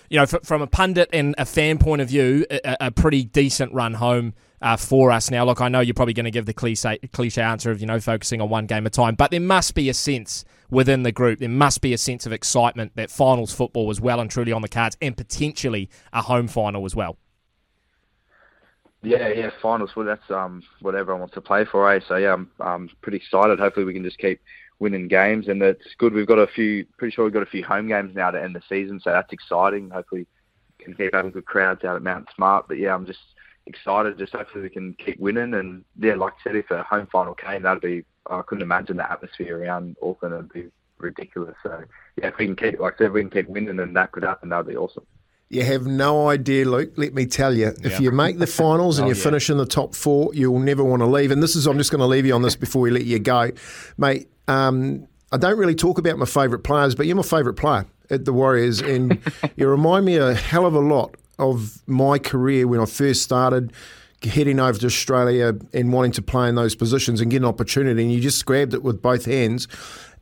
you 0.09 0.17
know, 0.17 0.23
f- 0.23 0.43
from 0.43 0.61
a 0.61 0.67
pundit 0.67 1.09
and 1.13 1.35
a 1.37 1.45
fan 1.45 1.77
point 1.77 2.01
of 2.01 2.09
view, 2.09 2.45
a, 2.49 2.77
a 2.81 2.91
pretty 2.91 3.23
decent 3.23 3.73
run 3.73 3.95
home. 3.95 4.33
Uh, 4.63 4.77
for 4.77 5.09
us 5.09 5.31
now, 5.31 5.43
look, 5.43 5.59
I 5.59 5.69
know 5.69 5.79
you're 5.79 5.95
probably 5.95 6.13
going 6.13 6.25
to 6.25 6.31
give 6.31 6.45
the 6.45 6.53
cliche, 6.53 6.99
cliche 7.13 7.41
answer 7.41 7.71
of 7.71 7.81
you 7.81 7.87
know 7.87 7.99
focusing 7.99 8.41
on 8.41 8.49
one 8.49 8.67
game 8.67 8.85
at 8.85 8.95
a 8.95 8.95
time, 8.95 9.15
but 9.15 9.31
there 9.31 9.39
must 9.39 9.73
be 9.73 9.89
a 9.89 9.93
sense 9.93 10.45
within 10.69 11.01
the 11.01 11.11
group. 11.11 11.39
There 11.39 11.49
must 11.49 11.81
be 11.81 11.93
a 11.93 11.97
sense 11.97 12.27
of 12.27 12.31
excitement 12.31 12.91
that 12.95 13.09
finals 13.09 13.53
football 13.53 13.87
was 13.87 13.99
well 13.99 14.19
and 14.19 14.29
truly 14.29 14.51
on 14.51 14.61
the 14.61 14.69
cards, 14.69 14.95
and 15.01 15.17
potentially 15.17 15.89
a 16.13 16.21
home 16.21 16.47
final 16.47 16.85
as 16.85 16.95
well. 16.95 17.17
Yeah, 19.03 19.29
yeah, 19.29 19.49
finals. 19.61 19.91
Well, 19.95 20.05
that's 20.05 20.29
um, 20.29 20.61
what 20.81 20.93
everyone 20.93 21.21
wants 21.21 21.33
to 21.33 21.41
play 21.41 21.65
for, 21.65 21.91
eh? 21.91 22.01
So 22.07 22.17
yeah, 22.17 22.33
I'm, 22.33 22.51
I'm 22.59 22.89
pretty 23.01 23.17
excited. 23.17 23.59
Hopefully, 23.59 23.85
we 23.85 23.93
can 23.93 24.03
just 24.03 24.19
keep 24.19 24.39
winning 24.79 25.07
games, 25.07 25.47
and 25.47 25.61
it's 25.63 25.95
good. 25.97 26.13
We've 26.13 26.27
got 26.27 26.37
a 26.37 26.47
few. 26.47 26.85
Pretty 26.97 27.15
sure 27.15 27.25
we've 27.25 27.33
got 27.33 27.41
a 27.43 27.47
few 27.47 27.63
home 27.63 27.87
games 27.87 28.15
now 28.15 28.29
to 28.29 28.41
end 28.41 28.55
the 28.55 28.61
season, 28.69 28.99
so 28.99 29.11
that's 29.11 29.33
exciting. 29.33 29.89
Hopefully, 29.89 30.27
we 30.77 30.85
can 30.85 30.93
keep 30.93 31.15
having 31.15 31.31
good 31.31 31.45
crowds 31.45 31.83
out 31.83 31.95
at 31.95 32.03
Mount 32.03 32.27
Smart. 32.35 32.67
But 32.67 32.77
yeah, 32.77 32.93
I'm 32.93 33.07
just 33.07 33.19
excited. 33.65 34.19
Just 34.19 34.33
hopefully 34.33 34.63
we 34.63 34.69
can 34.69 34.93
keep 34.93 35.19
winning, 35.19 35.55
and 35.55 35.83
yeah, 35.99 36.13
like 36.13 36.33
I 36.33 36.43
said, 36.43 36.55
if 36.55 36.69
a 36.69 36.83
home 36.83 37.07
final 37.11 37.33
came, 37.33 37.63
that'd 37.63 37.81
be. 37.81 38.05
I 38.29 38.43
couldn't 38.43 38.61
imagine 38.61 38.97
the 38.97 39.11
atmosphere 39.11 39.63
around 39.63 39.97
Auckland. 40.03 40.35
It'd 40.35 40.53
be 40.53 40.67
ridiculous. 40.99 41.55
So 41.63 41.83
yeah, 42.17 42.27
if 42.27 42.37
we 42.37 42.45
can 42.45 42.55
keep 42.55 42.79
like 42.79 42.93
I 42.93 42.97
said, 42.99 43.13
we 43.13 43.21
can 43.21 43.31
keep 43.31 43.49
winning, 43.49 43.77
then 43.77 43.93
that 43.93 44.11
could 44.11 44.21
happen. 44.21 44.49
That'd 44.49 44.67
be 44.67 44.77
awesome. 44.77 45.07
You 45.51 45.63
have 45.63 45.85
no 45.85 46.29
idea, 46.29 46.63
Luke. 46.63 46.93
Let 46.95 47.13
me 47.13 47.25
tell 47.25 47.53
you, 47.53 47.73
if 47.83 47.99
you 47.99 48.09
make 48.11 48.39
the 48.39 48.47
finals 48.47 48.99
and 48.99 49.05
Oh, 49.07 49.09
you 49.09 49.15
yeah. 49.17 49.23
finish 49.23 49.49
in 49.49 49.57
the 49.57 49.65
top 49.65 49.93
four, 49.95 50.33
you'll 50.33 50.59
never 50.59 50.81
want 50.81 51.01
to 51.01 51.05
leave. 51.05 51.29
And 51.29 51.43
this 51.43 51.57
is, 51.57 51.67
I'm 51.67 51.77
just 51.77 51.91
going 51.91 51.99
to 51.99 52.05
leave 52.07 52.25
you 52.25 52.33
on 52.33 52.41
this 52.41 52.55
before 52.55 52.81
we 52.81 52.89
let 52.89 53.03
you 53.03 53.19
go, 53.19 53.51
mate. 53.97 54.29
Um, 54.47 55.07
I 55.33 55.37
don't 55.37 55.57
really 55.57 55.75
talk 55.75 55.97
about 55.97 56.17
my 56.17 56.25
favourite 56.25 56.63
players, 56.63 56.95
but 56.95 57.05
you're 57.05 57.17
my 57.17 57.21
favourite 57.21 57.57
player 57.57 57.85
at 58.09 58.23
the 58.23 58.31
Warriors, 58.31 58.79
and 58.79 59.19
you 59.57 59.67
remind 59.67 60.05
me 60.05 60.15
a 60.15 60.33
hell 60.33 60.65
of 60.65 60.73
a 60.73 60.79
lot 60.79 61.15
of 61.37 61.81
my 61.85 62.17
career 62.17 62.65
when 62.65 62.79
I 62.79 62.85
first 62.85 63.21
started 63.21 63.73
heading 64.23 64.59
over 64.59 64.77
to 64.79 64.85
Australia 64.85 65.53
and 65.73 65.91
wanting 65.91 66.11
to 66.13 66.21
play 66.21 66.47
in 66.47 66.55
those 66.55 66.75
positions 66.75 67.19
and 67.19 67.29
get 67.29 67.37
an 67.37 67.45
opportunity, 67.45 68.03
and 68.03 68.11
you 68.13 68.21
just 68.21 68.45
grabbed 68.45 68.73
it 68.73 68.83
with 68.83 69.01
both 69.01 69.25
hands. 69.25 69.67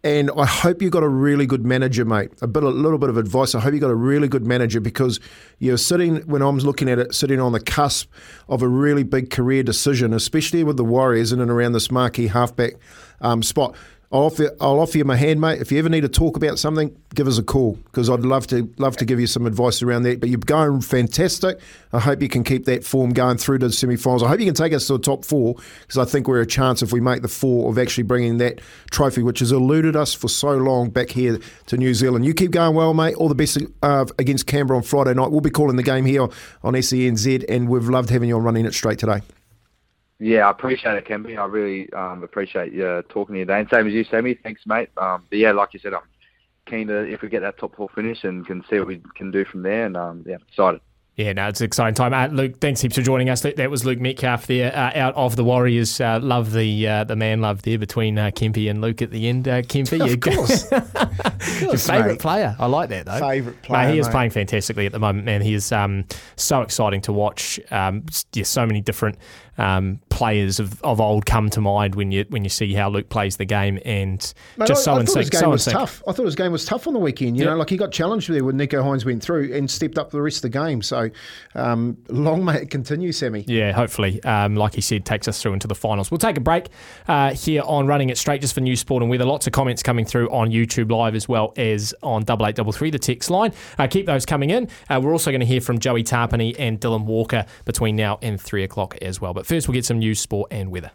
And 0.03 0.31
I 0.37 0.45
hope 0.45 0.81
you 0.81 0.89
got 0.89 1.03
a 1.03 1.09
really 1.09 1.45
good 1.45 1.65
manager, 1.65 2.05
mate. 2.05 2.31
A 2.41 2.47
bit, 2.47 2.63
a 2.63 2.69
little 2.69 2.97
bit 2.97 3.09
of 3.09 3.17
advice. 3.17 3.53
I 3.53 3.59
hope 3.59 3.73
you 3.73 3.81
got 3.81 3.91
a 3.91 3.95
really 3.95 4.29
good 4.29 4.47
manager 4.47 4.79
because 4.79 5.19
you're 5.59 5.77
sitting 5.77 6.17
when 6.21 6.41
I'm 6.41 6.57
looking 6.59 6.89
at 6.89 6.99
it, 6.99 7.13
sitting 7.13 7.41
on 7.41 7.51
the 7.51 7.59
cusp 7.59 8.09
of 8.47 8.61
a 8.61 8.67
really 8.67 9.03
big 9.03 9.29
career 9.29 9.61
decision, 9.61 10.13
especially 10.13 10.63
with 10.63 10.77
the 10.77 10.85
Warriors 10.85 11.33
in 11.33 11.41
and 11.41 11.51
around 11.51 11.73
this 11.73 11.91
marquee 11.91 12.27
halfback 12.27 12.75
um, 13.19 13.43
spot. 13.43 13.75
I'll 14.11 14.21
offer, 14.21 14.49
I'll 14.59 14.79
offer 14.79 14.97
you 14.97 15.05
my 15.05 15.15
hand, 15.15 15.39
mate. 15.39 15.61
If 15.61 15.71
you 15.71 15.77
ever 15.77 15.87
need 15.87 16.01
to 16.01 16.09
talk 16.09 16.35
about 16.35 16.57
something, 16.57 16.99
give 17.13 17.27
us 17.27 17.37
a 17.37 17.43
call 17.43 17.73
because 17.85 18.09
I'd 18.09 18.21
love 18.21 18.47
to 18.47 18.67
love 18.79 18.97
to 18.97 19.05
give 19.05 19.19
you 19.19 19.27
some 19.27 19.45
advice 19.45 19.83
around 19.83 20.01
that. 20.03 20.19
But 20.19 20.29
you're 20.29 20.39
going 20.39 20.81
fantastic. 20.81 21.59
I 21.93 21.99
hope 21.99 22.19
you 22.23 22.27
can 22.27 22.43
keep 22.43 22.65
that 22.65 22.83
form 22.83 23.11
going 23.11 23.37
through 23.37 23.59
to 23.59 23.67
the 23.67 23.73
semi-finals. 23.73 24.23
I 24.23 24.27
hope 24.27 24.39
you 24.39 24.47
can 24.47 24.55
take 24.55 24.73
us 24.73 24.87
to 24.87 24.93
the 24.93 24.99
top 24.99 25.25
four 25.25 25.55
because 25.81 25.99
I 25.99 26.05
think 26.05 26.27
we're 26.27 26.41
a 26.41 26.47
chance 26.47 26.81
if 26.81 26.91
we 26.91 26.99
make 26.99 27.21
the 27.21 27.27
four 27.27 27.69
of 27.69 27.77
actually 27.77 28.03
bringing 28.05 28.39
that 28.39 28.61
trophy, 28.89 29.21
which 29.21 29.39
has 29.39 29.51
eluded 29.51 29.95
us 29.95 30.15
for 30.15 30.27
so 30.27 30.57
long, 30.57 30.89
back 30.89 31.11
here 31.11 31.37
to 31.67 31.77
New 31.77 31.93
Zealand. 31.93 32.25
You 32.25 32.33
keep 32.33 32.49
going 32.49 32.75
well, 32.75 32.95
mate. 32.95 33.13
All 33.13 33.29
the 33.29 33.35
best 33.35 33.59
uh, 33.83 34.05
against 34.17 34.47
Canberra 34.47 34.77
on 34.77 34.83
Friday 34.83 35.13
night. 35.13 35.29
We'll 35.29 35.41
be 35.41 35.51
calling 35.51 35.75
the 35.75 35.83
game 35.83 36.05
here 36.05 36.23
on 36.63 36.73
SENZ, 36.73 37.45
and 37.47 37.69
we've 37.69 37.87
loved 37.87 38.09
having 38.09 38.29
you 38.29 38.37
on 38.37 38.43
running 38.43 38.65
it 38.65 38.73
straight 38.73 38.97
today. 38.97 39.21
Yeah, 40.19 40.47
I 40.47 40.51
appreciate 40.51 40.95
it, 40.97 41.05
Kempy. 41.07 41.37
I 41.37 41.45
really 41.45 41.91
um, 41.93 42.23
appreciate 42.23 42.73
you 42.73 43.03
talking 43.07 43.35
to 43.35 43.39
you 43.39 43.45
today. 43.45 43.61
And 43.61 43.69
same 43.69 43.87
as 43.87 43.93
you, 43.93 44.03
Sammy. 44.03 44.33
Thanks, 44.33 44.61
mate. 44.65 44.89
Um, 44.97 45.23
but 45.29 45.39
yeah, 45.39 45.53
like 45.53 45.73
you 45.73 45.79
said, 45.79 45.93
I'm 45.93 46.01
keen 46.65 46.87
to 46.87 46.99
if 47.03 47.21
we 47.21 47.29
get 47.29 47.41
that 47.41 47.57
top 47.57 47.75
four 47.75 47.89
finish 47.95 48.23
and 48.25 48.45
can 48.45 48.63
see 48.69 48.79
what 48.79 48.87
we 48.87 49.01
can 49.15 49.31
do 49.31 49.45
from 49.45 49.63
there. 49.63 49.85
And 49.85 49.95
um, 49.95 50.23
yeah, 50.27 50.37
excited. 50.47 50.81
Yeah, 51.15 51.33
no, 51.33 51.49
it's 51.49 51.59
an 51.59 51.65
exciting 51.65 51.95
time. 51.95 52.13
Uh, 52.13 52.27
Luke, 52.33 52.61
thanks 52.61 52.79
heaps 52.79 52.95
for 52.95 53.01
joining 53.01 53.29
us. 53.29 53.41
That 53.41 53.57
that 53.57 53.69
was 53.69 53.83
Luke 53.83 53.99
Metcalf 53.99 54.47
there, 54.47 54.73
uh, 54.73 54.97
out 54.97 55.15
of 55.15 55.35
the 55.35 55.43
Warriors. 55.43 55.99
Uh, 55.99 56.17
love 56.21 56.53
the 56.53 56.87
uh, 56.87 57.03
the 57.03 57.17
man 57.17 57.41
love 57.41 57.61
there 57.63 57.77
between 57.77 58.17
uh, 58.17 58.27
Kempy 58.27 58.69
and 58.69 58.79
Luke 58.79 59.01
at 59.01 59.11
the 59.11 59.27
end. 59.27 59.45
Uh, 59.45 59.61
Kempy, 59.61 59.97
you 59.97 60.13
Of 60.13 60.21
course. 60.21 61.61
your 61.61 61.77
favourite 61.77 62.19
player. 62.19 62.55
I 62.57 62.67
like 62.67 62.87
that 62.89 63.05
though. 63.05 63.19
Favourite 63.19 63.55
Mate, 63.55 63.63
player, 63.63 63.91
he 63.91 63.99
is 63.99 64.07
mate. 64.07 64.11
playing 64.13 64.29
fantastically 64.29 64.85
at 64.85 64.93
the 64.93 64.99
moment, 64.99 65.25
man. 65.25 65.41
He 65.41 65.53
is 65.53 65.73
um, 65.73 66.05
so 66.37 66.61
exciting 66.61 67.01
to 67.01 67.11
watch. 67.11 67.59
Um, 67.69 68.05
yeah, 68.31 68.45
so 68.45 68.65
many 68.65 68.79
different 68.79 69.17
um, 69.57 69.99
players 70.19 70.59
of, 70.59 70.81
of 70.83 70.99
old 70.99 71.25
come 71.25 71.49
to 71.49 71.61
mind 71.61 71.95
when 71.95 72.11
you 72.11 72.25
when 72.29 72.43
you 72.43 72.49
see 72.49 72.73
how 72.73 72.89
Luke 72.89 73.07
plays 73.09 73.37
the 73.37 73.45
game, 73.45 73.79
and 73.85 74.33
Mate, 74.57 74.67
just 74.67 74.81
I, 74.81 74.83
so 74.83 74.93
I 74.95 74.99
in 74.99 75.05
thought 75.05 75.17
his 75.17 75.29
game 75.29 75.39
So 75.41 75.49
was 75.49 75.65
tough. 75.65 76.03
I 76.07 76.11
thought 76.11 76.25
his 76.25 76.35
game 76.35 76.51
was 76.51 76.65
tough 76.65 76.87
on 76.87 76.93
the 76.93 76.99
weekend. 76.99 77.37
You 77.37 77.45
Yeah. 77.45 77.51
know, 77.51 77.57
like 77.57 77.69
he 77.69 77.77
got 77.77 77.91
challenged 77.91 78.29
there 78.29 78.43
when 78.43 78.57
Nicho 78.57 78.83
Hynes 78.83 79.05
went 79.05 79.23
through 79.23 79.53
and 79.55 79.71
stepped 79.71 79.97
up 79.97 80.11
the 80.11 80.21
rest 80.21 80.37
of 80.43 80.51
the 80.51 80.57
game. 80.59 80.81
So 80.81 81.09
um, 81.55 81.97
long 82.09 82.43
may 82.45 82.61
it 82.63 82.69
continue, 82.69 83.11
Sammy. 83.11 83.45
Yeah, 83.47 83.71
hopefully, 83.71 84.21
um, 84.23 84.55
like 84.55 84.73
he 84.75 84.81
said, 84.81 85.05
takes 85.05 85.27
us 85.27 85.41
through 85.41 85.53
into 85.53 85.67
the 85.67 85.75
finals. 85.75 86.11
We'll 86.11 86.17
take 86.17 86.37
a 86.37 86.41
break 86.41 86.67
uh, 87.07 87.33
here 87.33 87.61
on 87.65 87.87
Running 87.87 88.09
It 88.09 88.17
Straight 88.17 88.41
just 88.41 88.53
for 88.53 88.61
New 88.61 88.75
sport, 88.75 89.01
and 89.01 89.09
weather. 89.09 89.25
Lots 89.25 89.47
of 89.47 89.53
comments 89.53 89.81
coming 89.81 90.05
through 90.05 90.29
on 90.31 90.49
YouTube 90.49 90.91
Live 90.91 91.15
as 91.15 91.29
well 91.29 91.53
as 91.57 91.93
on 92.03 92.23
double 92.23 92.45
eight 92.45 92.55
double 92.55 92.71
three, 92.73 92.89
the 92.89 92.99
text 92.99 93.29
line. 93.29 93.53
Uh, 93.77 93.87
keep 93.87 94.05
those 94.05 94.25
coming 94.25 94.49
in. 94.49 94.67
Uh, 94.89 94.99
we're 95.01 95.11
also 95.13 95.31
going 95.31 95.39
to 95.41 95.45
hear 95.47 95.61
from 95.61 95.79
Joey 95.79 96.03
Tarpany 96.03 96.55
and 96.59 96.79
Dylan 96.81 97.05
Walker 97.05 97.45
between 97.65 97.95
now 97.95 98.19
and 98.21 98.39
three 98.41 98.63
o'clock 98.63 98.97
as 99.01 99.21
well. 99.21 99.33
But 99.33 99.45
first, 99.45 99.67
we'll 99.67 99.73
get 99.75 99.85
some 99.85 99.99
news, 100.09 100.19
sport, 100.19 100.51
and 100.51 100.71
weather. 100.71 100.91